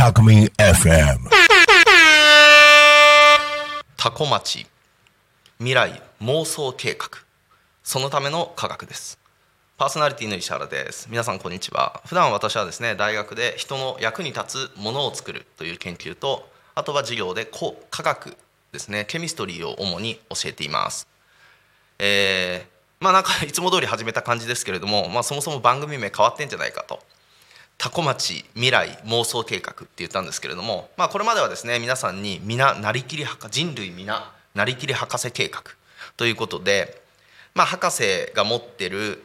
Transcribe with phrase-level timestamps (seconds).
[0.00, 1.28] タコミ FM
[3.98, 4.66] タコ町。
[5.58, 7.18] 未来妄想計画。
[7.82, 9.18] そのための科学です。
[9.76, 11.08] パーソナリティの石原です。
[11.10, 12.00] 皆さんこんにちは。
[12.06, 17.46] 普段私はですね大学で人の役に立つものを作るという研究とあとは授業で
[17.90, 18.38] 科学
[18.72, 21.06] ですねケミストリーを主に教えています。
[21.98, 27.00] えーまあなんかいつも通り始めた感じですけれども、まあ、そもそも番組名変わってんじゃないかと。
[27.80, 35.62] タコ町未来妄想計画って言ったんですけれども、まあ、これまではですね皆さんに皆なりきり博人類皆なりきり博士計画
[36.18, 37.00] ということで、
[37.54, 38.02] まあ、博士
[38.34, 39.24] が持ってる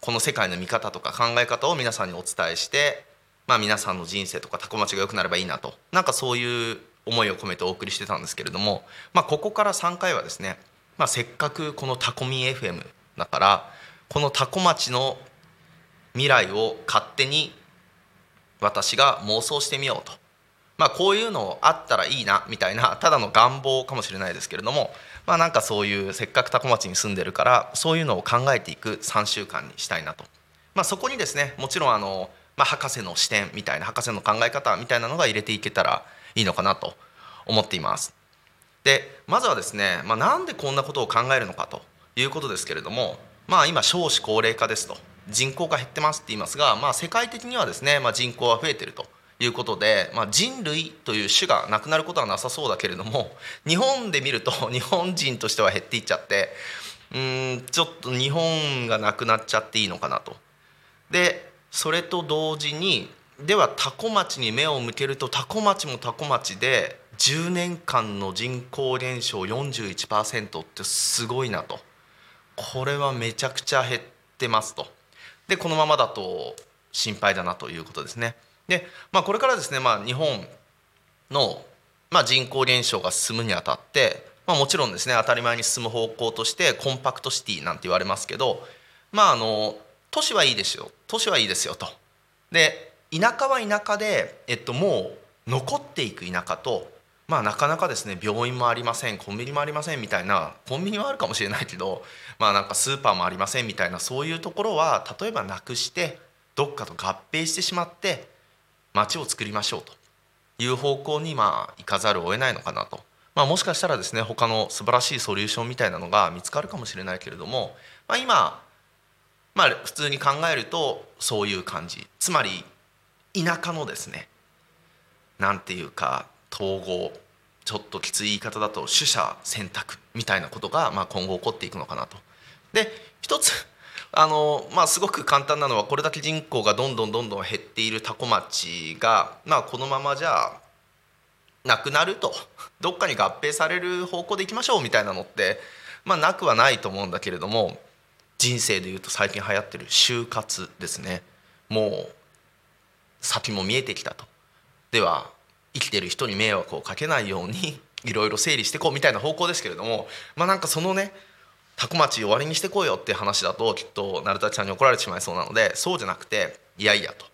[0.00, 3.04] この世界の見方とか考え方を皆さんにお伝えして、
[3.48, 10.58] まあ、皆さんの人生とかタコ町が良くなればいいなとなんかそういう思いを込めてお送りしてたんですけれども、まあ、ここから3回はですね、
[10.96, 13.70] まあ、せっかくこのタコミ FM だから
[14.08, 15.18] このタコ町の
[16.12, 17.52] 未来を勝手に
[18.60, 20.12] 私が妄想してみようと。
[20.80, 24.94] まあこういうのあったらいいなみたいな ただの願望かもしれないですけれども
[25.26, 30.24] まあなんかそういうせっかく多古町に住んでるからそういうのを考えていく3週間にしたいなと、
[30.74, 36.02] まあ、そこにですねもちろんあの、まあ、博士の視点みたいな博士の考え方みたいなのが入れていけたら
[36.34, 36.96] いいのかなと
[37.44, 38.14] 思っています。
[38.82, 41.82] でまずはですね、まあ、なんでこんなことを考えるのかと
[42.16, 44.96] いうことですけれどもまあ今少子高齢化ですと。
[45.30, 49.06] 人口が減ってますって言いますが、まあ、世界的にはですね、まあ、人口は増えてると
[49.40, 53.30] いうことで、まあ、人類という種がなくなることはなさそうだけれども
[53.66, 56.54] 日本で見ると 日本人としては減っていっちゃって
[57.12, 60.36] うんちょっと日本がなくなっちゃっていいのかなと。
[61.10, 71.80] でそれと同時にでは多古町に目を向けると多古町も多古町で10年間の人口減少41%ってすごいなと
[72.54, 74.02] これはめちゃくちゃ減っ
[74.36, 74.99] てますと。
[75.50, 76.54] でこのままだと
[76.92, 78.36] 心配だなということですね。
[78.68, 80.46] で、まあ、これからですね、まあ、日本
[81.28, 81.62] の、
[82.10, 88.64] まあ、人口減少が進むにあたって、まあ、もちろんですね当たり前に進む方向としてコンパクトシティなんて言われますけど
[89.10, 89.76] まああの
[90.12, 91.88] 都市はいいですよ都市はいいですよと。
[92.52, 95.10] で田舎は田舎で、えっと、も
[95.46, 96.88] う残っていく田舎と
[97.30, 102.02] まあなかなかですね病院もありませんコンビニもありませんみたいなコンビニはあるかもしれないけど
[102.40, 106.18] まあなんかスーパーもありませんみたいなそういうところは例えばなくして
[106.56, 108.28] どっかと合併してしまって
[108.92, 110.00] 街を作りましょうと。
[110.60, 113.00] いう方向にまあ行かざるを得ないのかなと、
[113.34, 117.74] まあ、もしかしたらですね他の素晴らしいソリューションみたいなのが見つかるかもしれないけれども、
[118.06, 118.62] まあ、今、
[119.54, 122.06] まあ、普通に考えるとそういう感じ。
[122.18, 122.64] つまり
[123.32, 124.28] 田舎のですね
[125.38, 127.12] なんていうか統合
[127.64, 132.16] ちょっときつい言い方だと取捨選択みたいなことがまあ今後起こっていくのかなと。
[132.72, 132.90] で
[133.20, 133.66] 一つ
[134.12, 140.52] あのまあ、すごく簡単なのはこれだけ人口がどんどんどんどん減っている多古町が、まあ、このままじゃ
[141.64, 142.32] なくなると
[142.80, 145.60] どっかに合併される方向でいきましょうみたいなのって、
[146.04, 147.78] まあ、なくはないと思うんだけれども
[148.38, 151.22] 人生でいうと最近流行ってる就活ですね
[151.68, 152.12] もう
[153.20, 154.24] 先も見えてきたと。
[154.90, 155.30] では
[155.74, 161.12] 生きてる人に迷惑をかけないように いろいろ整理していこうみたいな方向ですけれどもまあなんかそのね
[161.76, 167.26] 多古町終わりにしてこいよって話だときっと成田ちゃんに怒られてしまいそうなのでそうじゃなくていやいやと。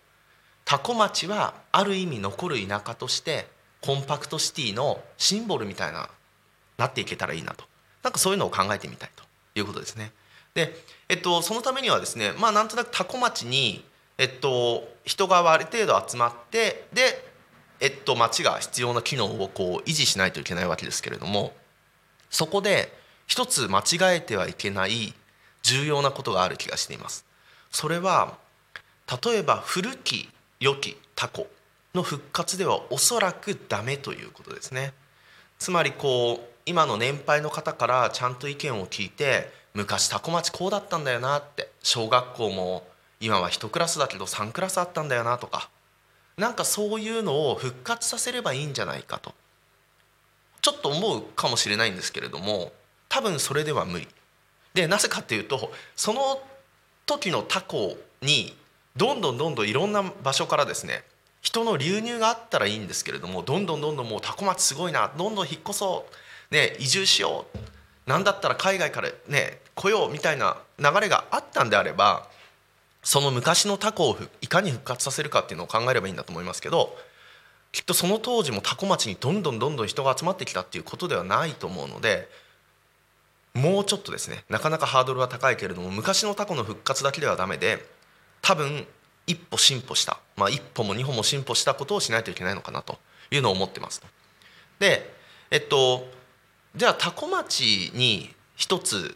[0.65, 3.47] 多古町はある意味残る田舎として
[3.79, 6.09] コンパクトシティのシンボルみたいな
[6.77, 7.63] なっていけたらいいなと。
[8.03, 9.27] なんかそういうのを考えてみたいと。
[9.59, 10.11] いうことですね。
[10.53, 10.73] で、
[11.09, 13.83] えっと、そのためにはですねまあなんとなく多古町に、
[14.17, 17.25] えっと、人がある程度集まってで
[17.79, 21.53] えっと、町が必要な機能をこう維持しないといけないわけですけれども
[22.29, 22.91] そこで
[23.27, 25.13] 一つ間違えてはいけない
[25.63, 27.25] 重要なことがある気がしています。
[27.71, 28.37] それは
[29.23, 30.29] 例えば古き
[30.59, 31.47] 良きタコ
[31.93, 34.93] の復活ではおそらくダメということですね。
[35.59, 42.87] つまりこう今の年配の方からちゃんと意見を聞いて昔タコ町こうだったんだよなって小学校も
[43.19, 45.69] 今は1クラスだけど3クラスあったんだよなとか
[46.37, 49.33] なんかそういうのを復活させればいいんじゃないかと。
[50.61, 52.73] ちょっと思うかもしれないんですけれども
[53.07, 54.07] 多分それでは無理。
[54.73, 56.41] でなぜかっていうとその
[57.05, 58.55] 時のタコに
[58.95, 61.03] どんどんどんどんいろんな場所からですね
[61.41, 66.05] 人の流入があったらいいんですけれどもどんどんどんどんもうタコ町すごいなどんどん引っ越そ
[66.51, 67.57] う、ね、移住しよう
[68.05, 72.27] 何だったら海外からね来ようみたいな流れがあったんであれば
[73.07, 76.93] その昔のタコをいかに復活させるかっていうのを考えればいいんだと思いますけど
[77.71, 82.27] きっとその当時もタコ町にどんどんどんどん人が集まってきたっていうことではないと思うので
[83.53, 87.77] もうちょっとですねなかなかハードルは高いけれども昔のタコの復活だけではダメで
[88.41, 88.85] 多分
[89.25, 92.97] 一歩進歩した、まあ、一歩も二歩も進歩したことをしないといけないのかなと
[93.31, 94.07] いうのを思ってますと。
[94.79, 95.09] で
[95.49, 96.05] えっと
[96.75, 99.15] じゃあ多古町に一つ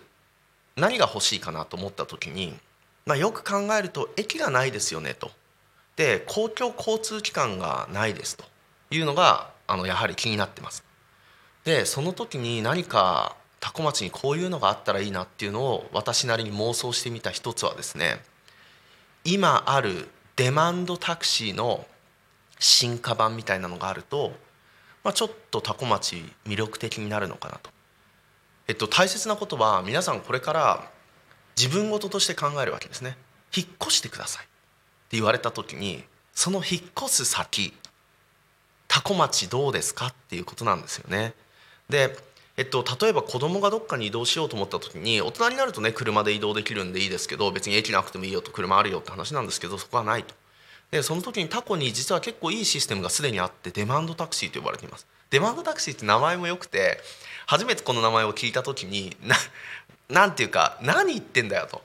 [0.77, 2.57] 何が欲しいかなと思った時に、
[3.11, 5.31] まあ、よく考えると駅がないですよねと。
[5.97, 8.45] で公共交通機関がないですと
[8.89, 10.85] いうのがあのやはり気になってます。
[11.65, 18.21] でその時に何か多古町にこういうのがあったらいいなっていうのを私なりに妄想してみた一つはですね
[19.25, 20.07] 今ある
[20.37, 21.85] デマンドタクシーの
[22.59, 24.31] 進化版みたいなのがあると、
[25.03, 26.15] まあ、ちょっと多古町
[26.47, 27.71] 魅力的になるのかなと。
[28.69, 30.91] えっと、大切なことは皆さんこれから
[31.57, 33.17] 自分事として考えるわけですね。
[33.55, 36.03] 引っ越してくださいって言われた時に
[36.33, 37.73] その引っ越す先
[38.87, 41.33] 多古町どうですかっていうことなんですよね。
[41.89, 42.15] で
[42.57, 50.35] えっと、例えば子供がどっかに移動しようと思った時に大人になるとね車で移動できるんでいいですけど別に駅なくてもいいよと車あるよって話なんですけどそこはないと
[50.91, 56.99] でその時にタコに実は結構いいシステムがすでにあってデマンドタクシーと呼ばれていますデマンドタクシーって名前も良くて
[57.47, 59.35] 初めてこの名前を聞いた時にな
[60.11, 61.81] なんていうか何言ってんだよと。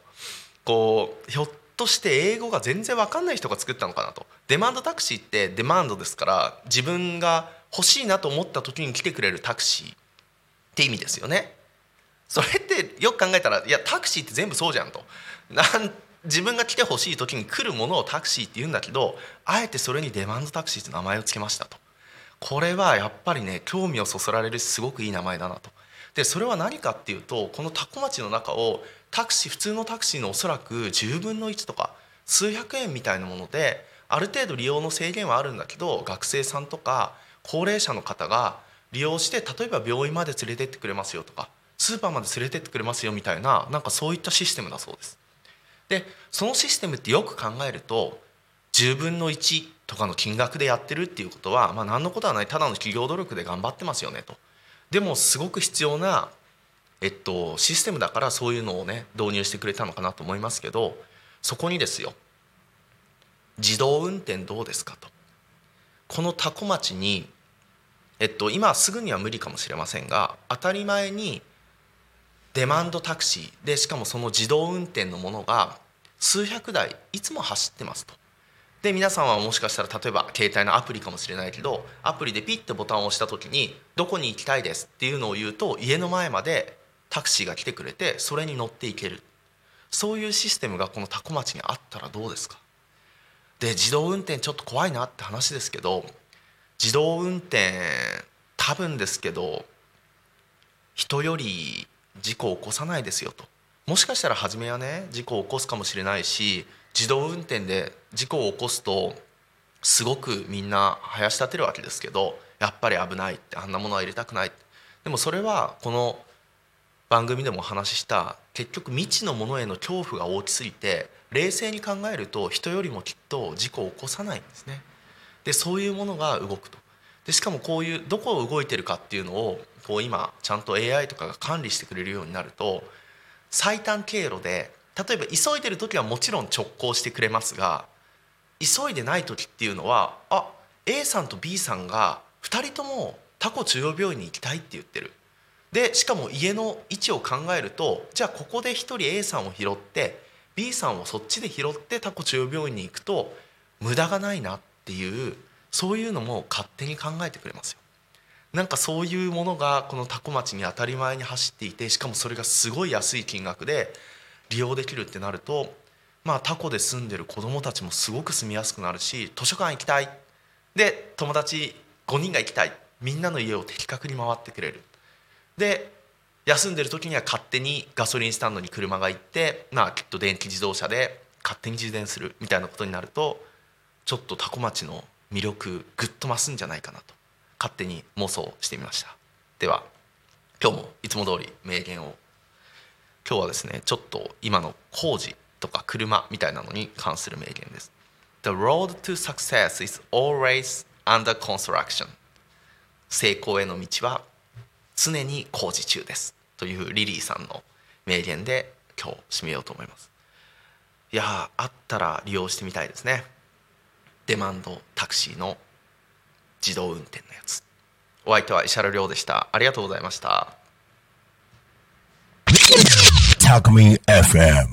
[0.65, 4.27] こうひょっとして英語が全然分かんない人が作ったのかなと。
[4.49, 9.97] デマンドタクシーってデマンドですから自分が欲しいなと思った時に来てくれるタクシーっ
[10.75, 11.55] て意味ですよね。
[12.29, 15.05] それってよく考えたらいやタクシーって全部そうじゃんと。
[15.51, 15.91] なん
[16.25, 21.77] 自分が来てほしい時に来るものをタクシーって言うんだけどあえてそれにデマンドタクシーって名前を付けましたと。
[22.41, 25.71] これはやっぱりね興味をそそられるすごくいい名前だなと。
[26.17, 31.93] でそれは何かっていうとこの多古町の中をタクシー普通のタクシーのおそらく10分の1とか
[32.25, 38.59] 数百円みたいなものである程度利用の制限はあるんだけど学生さんとか高齢者の方が
[38.93, 45.19] 利用して例えば病院まで連れてってくれますよとかスーパーまで連れてってくれますよみたいななんかそういったシステムだそうです。
[45.89, 48.19] でそのシステムってよく考えると
[48.73, 54.35] 10分の1とかの金額でやってるっていうことは、まあ、何のことはないただの企業努力で頑張ってますよねと。
[54.97, 56.31] でもすごく必要な、
[57.03, 60.97] えっと、システムだからそういうのをね導入してくれたのかなと思いますけど
[61.43, 62.15] そこにですよ
[63.59, 65.09] 自動運転どうですかと。
[66.09, 67.29] この多古町に、
[68.21, 71.43] えっと、今すぐには無理かもしれませんが当たり前に
[72.55, 75.77] デマンドタクシーでしかもその自動運転のものが
[76.19, 78.15] 数百台いつも走ってますと。
[78.87, 86.79] で皆さんはもしかしたら例えば携帯のアプリかもしれないけどアプリでピッてボタンを押した時に「どこに行きたいです」っていうのを言うと家の前まで
[87.11, 89.23] タクシーが来てくれてそれに乗っていける。
[89.91, 92.59] そういうシステムがこの多古町にあったらどうですか？
[93.59, 96.05] で自動運転ちょっと怖いなって話ですけど
[96.79, 97.73] 自動運転
[98.57, 99.65] 多分ですけど
[100.95, 101.89] 人より
[102.21, 103.45] 事故を起こさないですよと。
[103.87, 106.67] もしかしたら初めはね事故を起こすかもしれないし
[106.99, 109.15] 自動運転で事故を起こすと
[109.83, 114.53] すごくみんな林立てるわけですけどやっぱり危ないってあんなものは入れたくない
[115.05, 116.19] でもそれはこの
[117.11, 124.81] 番組でもお話しした結局未知のものへの恐怖が大きすぎて冷静に考えると人よりもきっと事故を起こさないんですね。
[125.45, 126.79] でそういうものが動くと
[127.27, 132.83] でしかもこういうどこを動いてるかっていうのをこう今ちゃんと AI とかが管理してくれるようになると
[133.51, 137.85] 最短経路で例えば急いでる時はもちろん直行してくれますが
[138.59, 140.51] 急いでない時っていうのはあ
[140.87, 145.13] A さんと B さんが2人ともタコ中央病院に行きたいって言ってる
[145.73, 150.25] でしかも家の位置を考えるとじゃあここで1人 A さんを拾って
[150.55, 153.37] B さんをそっちで拾ってタコ中央病院に行くと
[153.81, 155.37] 無駄がないなっていう
[155.71, 157.81] そういうのも勝手に考えてくれますよ。
[158.55, 163.93] なんかそういうものがこの多古町に当たり前に走っていてしかもそれがすごい安い金額で
[164.51, 165.75] 利用できるってなると
[166.25, 170.09] まあタコで住んでる子どもたちもすごく住みやすくなるし図書館行きたい。
[170.75, 171.75] で友達
[172.07, 172.73] 5人が行きたい。
[173.01, 174.83] みんなの家を的確に回ってくれる。
[175.57, 175.93] で
[176.45, 182.35] 休んでる時には勝手にガソリンスタンドに車が行ってまあきっと電気自動車で勝手に充電する。
[182.41, 183.41] みたいなことになると
[184.05, 187.15] ちょっと多古町の魅力ぐっと増すんじゃないかなと。
[187.59, 189.17] 勝手に妄想してみました。
[189.59, 189.83] では
[190.63, 192.15] 今日もいつも通り名言を
[193.29, 197.91] 今日はですねちょっと今の工事とか車みたいなのに関する名言です。
[198.43, 202.07] The road to success is always under construction.
[203.09, 204.23] 成功への道は
[204.95, 206.35] 常に工事中です。
[206.57, 207.63] というリリーさんの
[208.07, 210.11] 名言で今日締めようと思います。
[211.13, 213.25] いやあったら利用してみたいですね。
[214.27, 215.57] デマンドタクシーの
[216.65, 217.63] 自動運転のやつ。
[218.25, 219.49] お相手は石原亮でした。
[219.53, 220.57] ありがとうございました。
[223.47, 224.67] Talk Me FM.